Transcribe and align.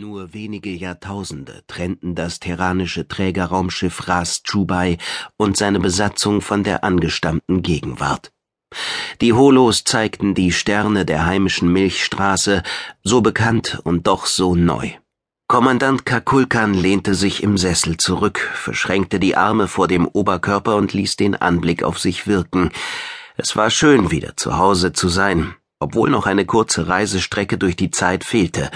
Nur 0.00 0.32
wenige 0.32 0.70
Jahrtausende 0.70 1.64
trennten 1.66 2.14
das 2.14 2.38
terranische 2.38 3.08
Trägerraumschiff 3.08 4.06
Ras 4.06 4.44
Chubai 4.44 4.96
und 5.36 5.56
seine 5.56 5.80
Besatzung 5.80 6.40
von 6.40 6.62
der 6.62 6.84
angestammten 6.84 7.62
Gegenwart. 7.62 8.30
Die 9.20 9.32
Holos 9.32 9.82
zeigten 9.82 10.36
die 10.36 10.52
Sterne 10.52 11.04
der 11.04 11.26
heimischen 11.26 11.72
Milchstraße, 11.72 12.62
so 13.02 13.22
bekannt 13.22 13.80
und 13.82 14.06
doch 14.06 14.26
so 14.26 14.54
neu. 14.54 14.92
Kommandant 15.48 16.06
Kakulkan 16.06 16.74
lehnte 16.74 17.16
sich 17.16 17.42
im 17.42 17.58
Sessel 17.58 17.96
zurück, 17.96 18.38
verschränkte 18.54 19.18
die 19.18 19.34
Arme 19.34 19.66
vor 19.66 19.88
dem 19.88 20.06
Oberkörper 20.06 20.76
und 20.76 20.92
ließ 20.92 21.16
den 21.16 21.34
Anblick 21.34 21.82
auf 21.82 21.98
sich 21.98 22.28
wirken. 22.28 22.70
Es 23.36 23.56
war 23.56 23.70
schön, 23.70 24.12
wieder 24.12 24.36
zu 24.36 24.58
Hause 24.58 24.92
zu 24.92 25.08
sein, 25.08 25.56
obwohl 25.80 26.08
noch 26.08 26.26
eine 26.26 26.46
kurze 26.46 26.86
Reisestrecke 26.86 27.58
durch 27.58 27.74
die 27.74 27.90
Zeit 27.90 28.22
fehlte. 28.22 28.70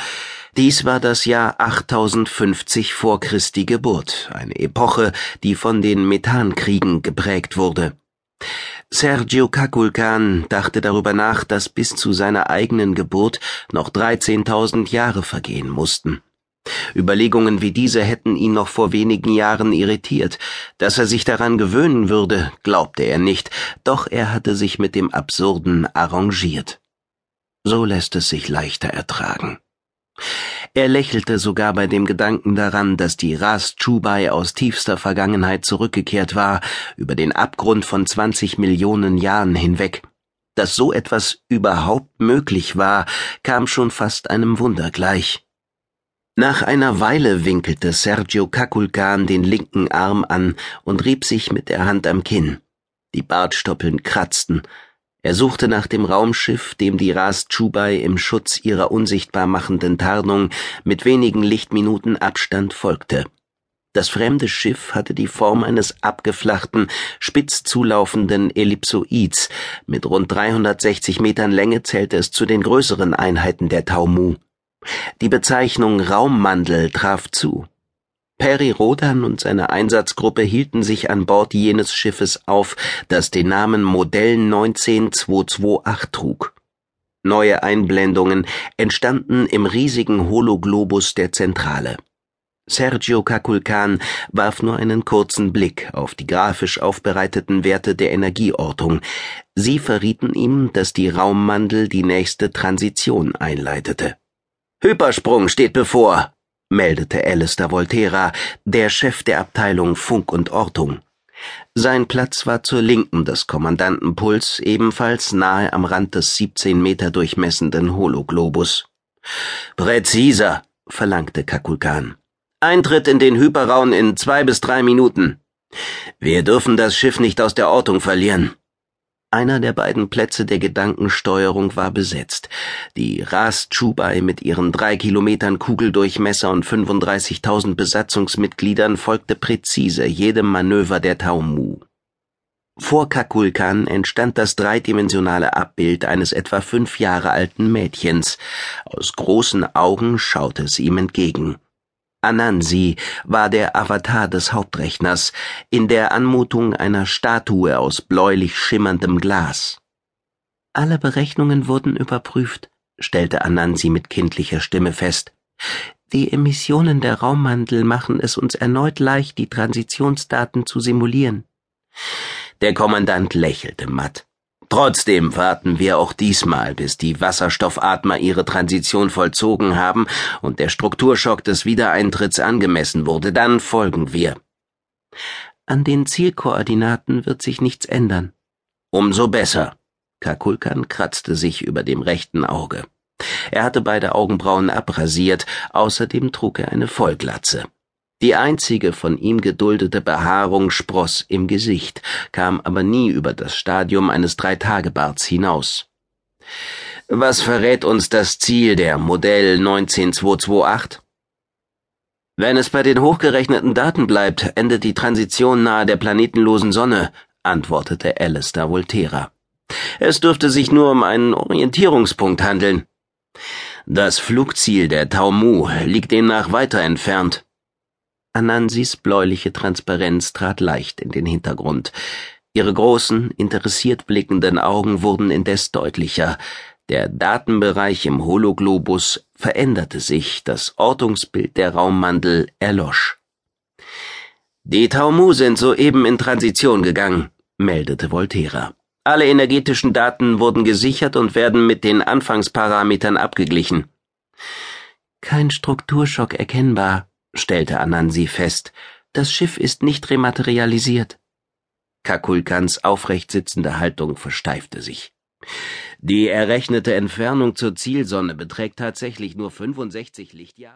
Dies 0.59 0.85
war 0.85 1.01
das 1.01 1.25
Jahr 1.25 1.55
8050 1.59 2.93
vor 2.93 3.21
Christi 3.21 3.65
Geburt, 3.65 4.29
eine 4.35 4.55
Epoche, 4.57 5.13
die 5.43 5.55
von 5.55 5.81
den 5.81 6.07
Methankriegen 6.07 7.01
geprägt 7.01 7.57
wurde. 7.57 7.97
Sergio 8.91 9.49
Kakulkan 9.49 10.45
dachte 10.51 10.83
darüber 10.83 11.15
nach, 11.15 11.45
dass 11.45 11.71
bis 11.71 11.97
zu 11.97 12.13
seiner 12.13 12.51
eigenen 12.51 12.95
Geburt 12.95 13.41
noch 13.73 13.89
13.000 13.89 14.91
Jahre 14.91 15.23
vergehen 15.23 15.71
mussten. 15.71 16.21
Überlegungen 16.95 17.63
wie 17.63 17.73
diese 17.73 18.03
hätten 18.03 18.37
ihn 18.37 18.53
noch 18.53 18.69
vor 18.69 18.93
wenigen 18.93 19.33
Jahren 19.33 19.73
irritiert. 19.73 20.39
Dass 20.77 20.99
er 20.99 21.07
sich 21.07 21.25
daran 21.25 21.57
gewöhnen 21.57 22.11
würde, 22.11 22.53
glaubte 22.63 23.05
er 23.05 23.19
nicht, 23.19 23.51
doch 23.85 24.07
er 24.07 24.33
hatte 24.33 24.55
sich 24.55 24.79
mit 24.79 24.95
dem 24.95 25.15
Absurden 25.15 25.87
arrangiert. 25.95 26.83
So 27.65 27.87
lässt 27.87 28.17
es 28.17 28.29
sich 28.29 28.51
leichter 28.51 28.89
ertragen. 28.89 29.62
Er 30.75 30.89
lächelte 30.89 31.39
sogar 31.39 31.73
bei 31.75 31.87
dem 31.87 32.07
Gedanken 32.07 32.55
daran, 32.55 32.97
dass 32.97 33.17
die 33.17 33.35
Ras 33.35 33.77
Chubai 33.77 34.31
aus 34.31 34.55
tiefster 34.55 34.97
Vergangenheit 34.97 35.65
zurückgekehrt 35.65 36.35
war, 36.35 36.61
über 36.97 37.15
den 37.15 37.33
Abgrund 37.33 37.85
von 37.85 38.07
20 38.07 38.59
Millionen 38.59 39.19
Jahren 39.19 39.55
hinweg. 39.55 40.03
Dass 40.55 40.75
so 40.75 40.93
etwas 40.93 41.41
überhaupt 41.49 42.21
möglich 42.21 42.77
war, 42.77 43.07
kam 43.43 43.67
schon 43.67 43.91
fast 43.91 44.31
einem 44.31 44.59
Wunder 44.59 44.91
gleich. 44.91 45.47
Nach 46.37 46.63
einer 46.63 47.01
Weile 47.01 47.45
winkelte 47.45 47.93
Sergio 47.93 48.47
Kakulkan 48.47 49.27
den 49.27 49.45
linken 49.45 49.91
Arm 49.91 50.25
an 50.27 50.57
und 50.83 51.05
rieb 51.05 51.27
sich 51.27 51.53
mit 51.53 51.69
der 51.69 51.85
Hand 51.85 52.07
am 52.07 52.25
Kinn. 52.25 52.59
Die 53.15 53.21
Bartstoppeln 53.21 54.03
kratzten, 54.03 54.63
er 55.23 55.35
suchte 55.35 55.69
nach 55.69 55.87
dem 55.87 56.05
Raumschiff, 56.05 56.75
dem 56.75 56.99
die 56.99 57.13
Ras 57.13 57.47
Chubai 57.49 57.97
im 57.97 58.19
Schutz 58.19 58.59
ihrer 58.65 58.91
unsichtbar 58.91 59.47
machenden 59.47 59.97
Tarnung 59.97 60.51
mit 60.83 61.05
wenigen 61.05 61.43
Lichtminuten 61.43 62.17
Abstand 62.17 62.75
folgte. 62.75 63.25
Das 63.93 64.09
fremde 64.09 64.49
Schiff 64.49 64.95
hatte 64.95 65.15
die 65.15 65.27
Form 65.27 65.65
eines 65.65 66.03
abgeflachten, 66.03 66.89
spitz 67.21 67.63
zulaufenden 67.63 68.55
Ellipsoids. 68.55 69.49
Mit 69.87 70.07
rund 70.07 70.33
360 70.33 71.21
Metern 71.21 71.53
Länge 71.53 71.83
zählte 71.83 72.17
es 72.17 72.31
zu 72.31 72.47
den 72.47 72.63
größeren 72.63 73.15
Einheiten 73.15 73.69
der 73.69 73.85
Taumu. 73.85 74.37
Die 75.21 75.29
Bezeichnung 75.29 76.01
Raummandel 76.01 76.91
traf 76.91 77.31
zu. 77.31 77.67
Perry 78.43 78.73
Rodan 78.73 79.23
und 79.23 79.39
seine 79.39 79.71
Einsatzgruppe 79.71 80.43
hielten 80.43 80.83
sich 80.83 81.11
an 81.11 81.27
Bord 81.27 81.55
jenes 81.55 81.95
Schiffes 81.95 82.41
auf, 82.49 82.75
das 83.07 83.31
den 83.31 83.47
Namen 83.47 83.85
Modell 83.85 84.37
19228 84.37 86.11
trug. 86.11 86.53
Neue 87.23 87.63
Einblendungen 87.63 88.49
entstanden 88.77 89.47
im 89.47 89.65
riesigen 89.65 90.29
Hologlobus 90.29 91.15
der 91.15 91.31
Zentrale. 91.31 91.99
Sergio 92.69 93.23
Kakulkan 93.23 94.01
warf 94.33 94.61
nur 94.61 94.77
einen 94.77 95.05
kurzen 95.05 95.53
Blick 95.53 95.91
auf 95.93 96.17
die 96.17 96.27
grafisch 96.27 96.83
aufbereiteten 96.83 97.63
Werte 97.63 97.95
der 97.95 98.11
Energieortung. 98.11 99.03
Sie 99.55 99.79
verrieten 99.79 100.35
ihm, 100.35 100.73
dass 100.73 100.93
die 100.93 101.11
Raummandel 101.11 101.89
die 101.89 102.03
nächste 102.03 102.51
Transition 102.51 103.37
einleitete. 103.37 104.17
Hypersprung 104.83 105.49
steht 105.49 105.75
bevor, 105.75 106.32
meldete 106.73 107.25
Alistair 107.25 107.71
Volterra, 107.71 108.33
der 108.65 108.89
Chef 108.89 109.23
der 109.23 109.39
Abteilung 109.41 109.95
Funk 109.95 110.33
und 110.33 110.51
Ortung. 110.51 111.01
Sein 111.75 112.07
Platz 112.07 112.47
war 112.47 112.63
zur 112.63 112.83
Linken 112.83 113.25
des 113.25 113.47
Kommandanten 113.47 114.15
Puls, 114.17 114.59
ebenfalls 114.61 115.33
nahe 115.33 115.73
am 115.73 115.85
Rand 115.85 116.15
des 116.15 116.37
17 116.37 116.81
Meter 116.81 117.11
durchmessenden 117.11 117.97
Hologlobus. 117.97 118.87
Präziser, 119.77 120.63
verlangte 120.89 121.45
Kakulkan. 121.45 122.17
Eintritt 122.61 123.09
in 123.09 123.19
den 123.19 123.37
Hyperraum 123.37 123.93
in 123.93 124.17
zwei 124.17 124.45
bis 124.45 124.61
drei 124.61 124.83
Minuten. 124.83 125.41
Wir 126.21 126.43
dürfen 126.43 126.77
das 126.77 126.97
Schiff 126.97 127.19
nicht 127.19 127.41
aus 127.41 127.55
der 127.55 127.69
Ortung 127.69 128.01
verlieren. 128.01 128.55
Einer 129.33 129.61
der 129.61 129.73
beiden 129.73 130.11
Plätze 130.11 130.45
der 130.45 130.59
Gedankensteuerung 130.59 131.75
war 131.75 131.91
besetzt. 131.91 132.51
Die 132.99 133.23
Ras 133.23 133.71
Chubai 133.71 134.21
mit 134.21 134.43
ihren 134.43 134.73
drei 134.73 134.99
Kilometern 134.99 135.59
Kugeldurchmesser 135.59 136.51
und 136.51 136.67
35.000 136.67 137.75
Besatzungsmitgliedern 137.75 138.99
folgte 138.99 139.35
präzise 139.35 140.05
jedem 140.05 140.45
Manöver 140.45 141.01
der 141.01 141.17
Taumu. 141.17 141.81
Vor 142.79 143.09
Kakulkan 143.09 143.87
entstand 143.87 144.37
das 144.37 144.55
dreidimensionale 144.55 145.57
Abbild 145.57 146.05
eines 146.05 146.33
etwa 146.33 146.61
fünf 146.61 147.01
Jahre 147.01 147.31
alten 147.31 147.73
Mädchens. 147.73 148.37
Aus 148.85 149.15
großen 149.15 149.75
Augen 149.75 150.19
schaute 150.19 150.65
es 150.65 150.79
ihm 150.79 150.99
entgegen. 150.99 151.57
Anansi 152.23 152.97
war 153.25 153.51
der 153.51 153.75
Avatar 153.75 154.29
des 154.29 154.53
Hauptrechners, 154.53 155.33
in 155.71 155.89
der 155.89 156.13
Anmutung 156.13 156.73
einer 156.73 157.05
Statue 157.05 157.77
aus 157.77 158.01
bläulich 158.01 158.57
schimmerndem 158.57 159.19
Glas. 159.19 159.79
Alle 160.73 160.99
Berechnungen 160.99 161.67
wurden 161.67 161.97
überprüft, 161.97 162.71
stellte 162.99 163.45
Anansi 163.45 163.91
mit 163.91 164.09
kindlicher 164.09 164.61
Stimme 164.61 164.93
fest. 164.93 165.33
Die 166.13 166.33
Emissionen 166.33 167.01
der 167.01 167.21
Raummandel 167.21 167.83
machen 167.83 168.21
es 168.21 168.37
uns 168.37 168.55
erneut 168.55 169.01
leicht, 169.01 169.37
die 169.39 169.49
Transitionsdaten 169.49 170.65
zu 170.65 170.79
simulieren. 170.79 171.45
Der 172.61 172.73
Kommandant 172.73 173.35
lächelte 173.35 173.91
matt. 173.91 174.27
Trotzdem 174.73 175.37
warten 175.37 175.79
wir 175.79 175.99
auch 175.99 176.15
diesmal, 176.15 176.75
bis 176.75 176.97
die 176.97 177.21
Wasserstoffatmer 177.21 178.17
ihre 178.17 178.47
Transition 178.47 179.11
vollzogen 179.11 179.77
haben 179.77 180.07
und 180.41 180.61
der 180.61 180.71
Strukturschock 180.71 181.45
des 181.45 181.67
Wiedereintritts 181.67 182.41
angemessen 182.41 183.05
wurde, 183.05 183.35
dann 183.35 183.61
folgen 183.61 184.15
wir. 184.15 184.41
An 185.67 185.85
den 185.85 186.07
Zielkoordinaten 186.07 187.27
wird 187.27 187.43
sich 187.43 187.61
nichts 187.61 187.85
ändern. 187.85 188.33
Umso 188.91 189.29
besser. 189.29 189.77
Kakulkan 190.21 190.89
kratzte 190.89 191.37
sich 191.37 191.61
über 191.61 191.83
dem 191.83 192.01
rechten 192.01 192.47
Auge. 192.47 192.87
Er 193.51 193.65
hatte 193.65 193.83
beide 193.83 194.15
Augenbrauen 194.15 194.71
abrasiert, 194.71 195.45
außerdem 195.75 196.33
trug 196.33 196.61
er 196.61 196.73
eine 196.73 196.89
Vollglatze. 196.89 197.67
Die 198.23 198.37
einzige 198.37 198.93
von 198.93 199.19
ihm 199.19 199.41
geduldete 199.41 200.01
Behaarung 200.01 200.71
spross 200.71 201.25
im 201.27 201.49
Gesicht, 201.49 202.03
kam 202.31 202.61
aber 202.61 202.85
nie 202.85 203.09
über 203.09 203.35
das 203.35 203.57
Stadium 203.57 204.11
eines 204.11 204.37
Dreitagebarts 204.37 205.25
hinaus. 205.25 205.89
Was 207.09 207.43
verrät 207.43 207.85
uns 207.85 208.11
das 208.11 208.39
Ziel 208.39 208.77
der 208.77 208.97
Modell 208.97 209.59
19228? 209.59 211.01
Wenn 212.37 212.57
es 212.57 212.71
bei 212.71 212.85
den 212.85 213.01
hochgerechneten 213.01 213.75
Daten 213.75 214.07
bleibt, 214.07 214.53
endet 214.55 214.85
die 214.85 214.95
Transition 214.95 215.65
nahe 215.65 215.85
der 215.85 215.97
planetenlosen 215.97 216.71
Sonne, 216.71 217.13
antwortete 217.43 218.21
Alistair 218.21 218.71
Volterra. 218.71 219.33
Es 219.99 220.21
dürfte 220.21 220.49
sich 220.49 220.71
nur 220.71 220.93
um 220.93 221.03
einen 221.03 221.35
Orientierungspunkt 221.35 222.41
handeln. 222.41 222.87
Das 223.85 224.21
Flugziel 224.21 224.87
der 224.87 225.09
Taumu 225.09 225.69
liegt 225.85 226.13
demnach 226.13 226.53
weiter 226.53 226.81
entfernt. 226.81 227.45
Anansis 228.33 228.97
bläuliche 228.97 229.53
Transparenz 229.53 230.33
trat 230.33 230.61
leicht 230.61 231.01
in 231.01 231.11
den 231.11 231.27
Hintergrund. 231.27 231.93
Ihre 232.55 232.73
großen, 232.73 233.31
interessiert 233.33 234.07
blickenden 234.07 234.59
Augen 234.59 235.03
wurden 235.03 235.31
indes 235.31 235.73
deutlicher. 235.73 236.39
Der 236.89 237.09
Datenbereich 237.09 238.07
im 238.07 238.25
Hologlobus 238.25 239.27
veränderte 239.35 240.01
sich, 240.01 240.45
das 240.45 240.75
Ortungsbild 240.77 241.57
der 241.57 241.75
Raummandel 241.75 242.49
erlosch. 242.59 243.19
Die 244.65 244.89
Taumu 244.89 245.33
sind 245.33 245.59
soeben 245.59 246.05
in 246.05 246.19
Transition 246.19 246.83
gegangen, 246.83 247.31
meldete 247.59 248.11
Volterra. 248.11 248.75
Alle 249.05 249.27
energetischen 249.27 249.93
Daten 249.93 250.39
wurden 250.39 250.65
gesichert 250.65 251.17
und 251.17 251.35
werden 251.35 251.67
mit 251.67 251.83
den 251.83 252.03
Anfangsparametern 252.03 253.17
abgeglichen. 253.17 253.89
Kein 255.21 255.51
Strukturschock 255.51 256.35
erkennbar, 256.35 257.09
stellte 257.35 257.81
Anansi 257.81 258.27
fest, 258.27 258.73
das 259.13 259.33
Schiff 259.33 259.59
ist 259.59 259.83
nicht 259.83 260.11
rematerialisiert. 260.11 261.19
Kakulkans 262.03 262.83
aufrecht 262.83 263.31
sitzende 263.31 263.79
Haltung 263.79 264.17
versteifte 264.17 264.83
sich. 264.83 265.13
Die 265.99 266.29
errechnete 266.29 266.95
Entfernung 266.95 267.55
zur 267.55 267.75
Zielsonne 267.75 268.35
beträgt 268.35 268.79
tatsächlich 268.79 269.37
nur 269.37 269.51
65 269.51 270.33
Lichtjahre. 270.33 270.71